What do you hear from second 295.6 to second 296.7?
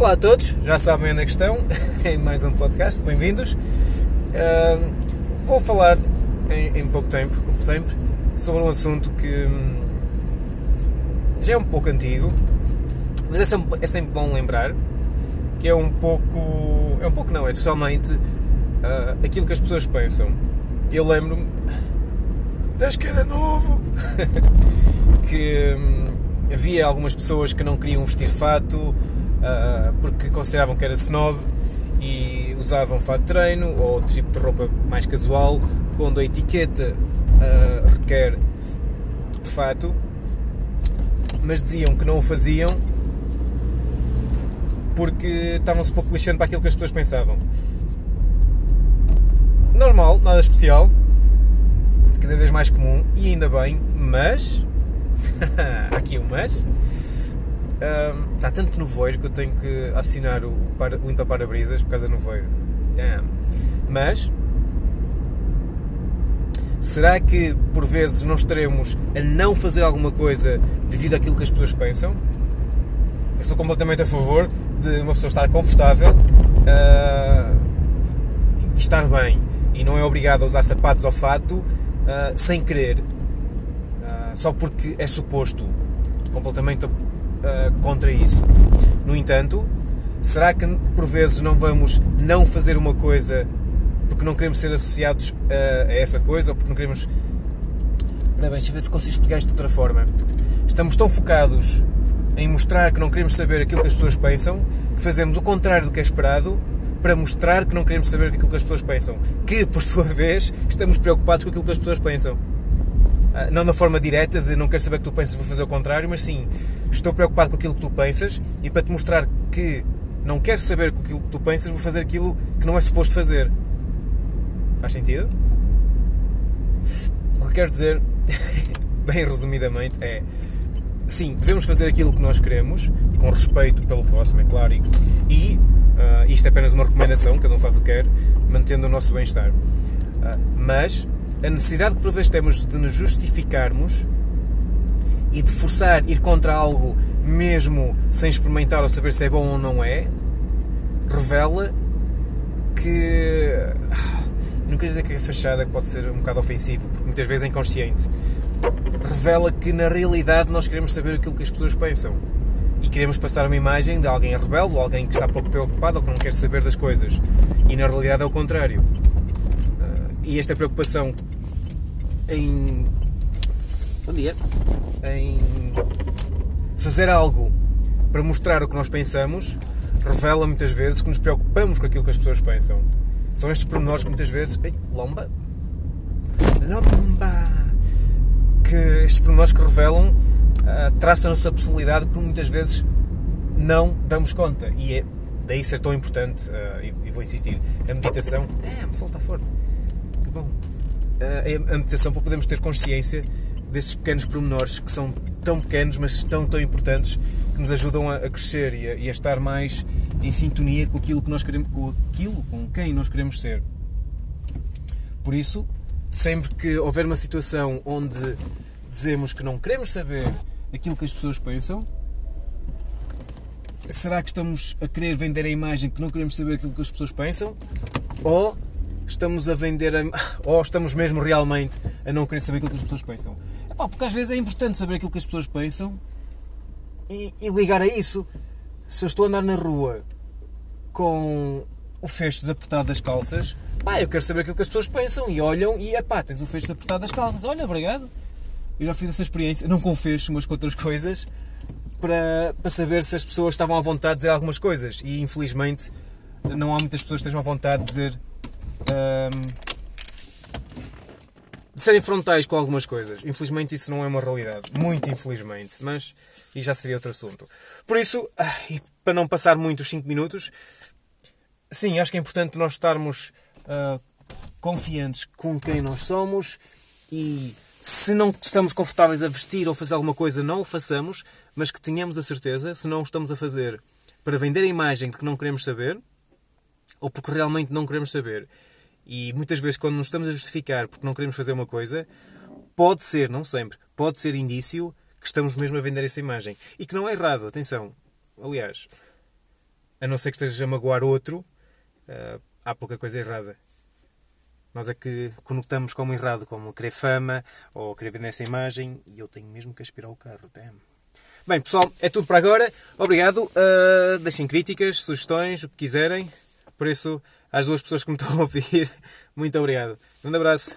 a vender essa imagem.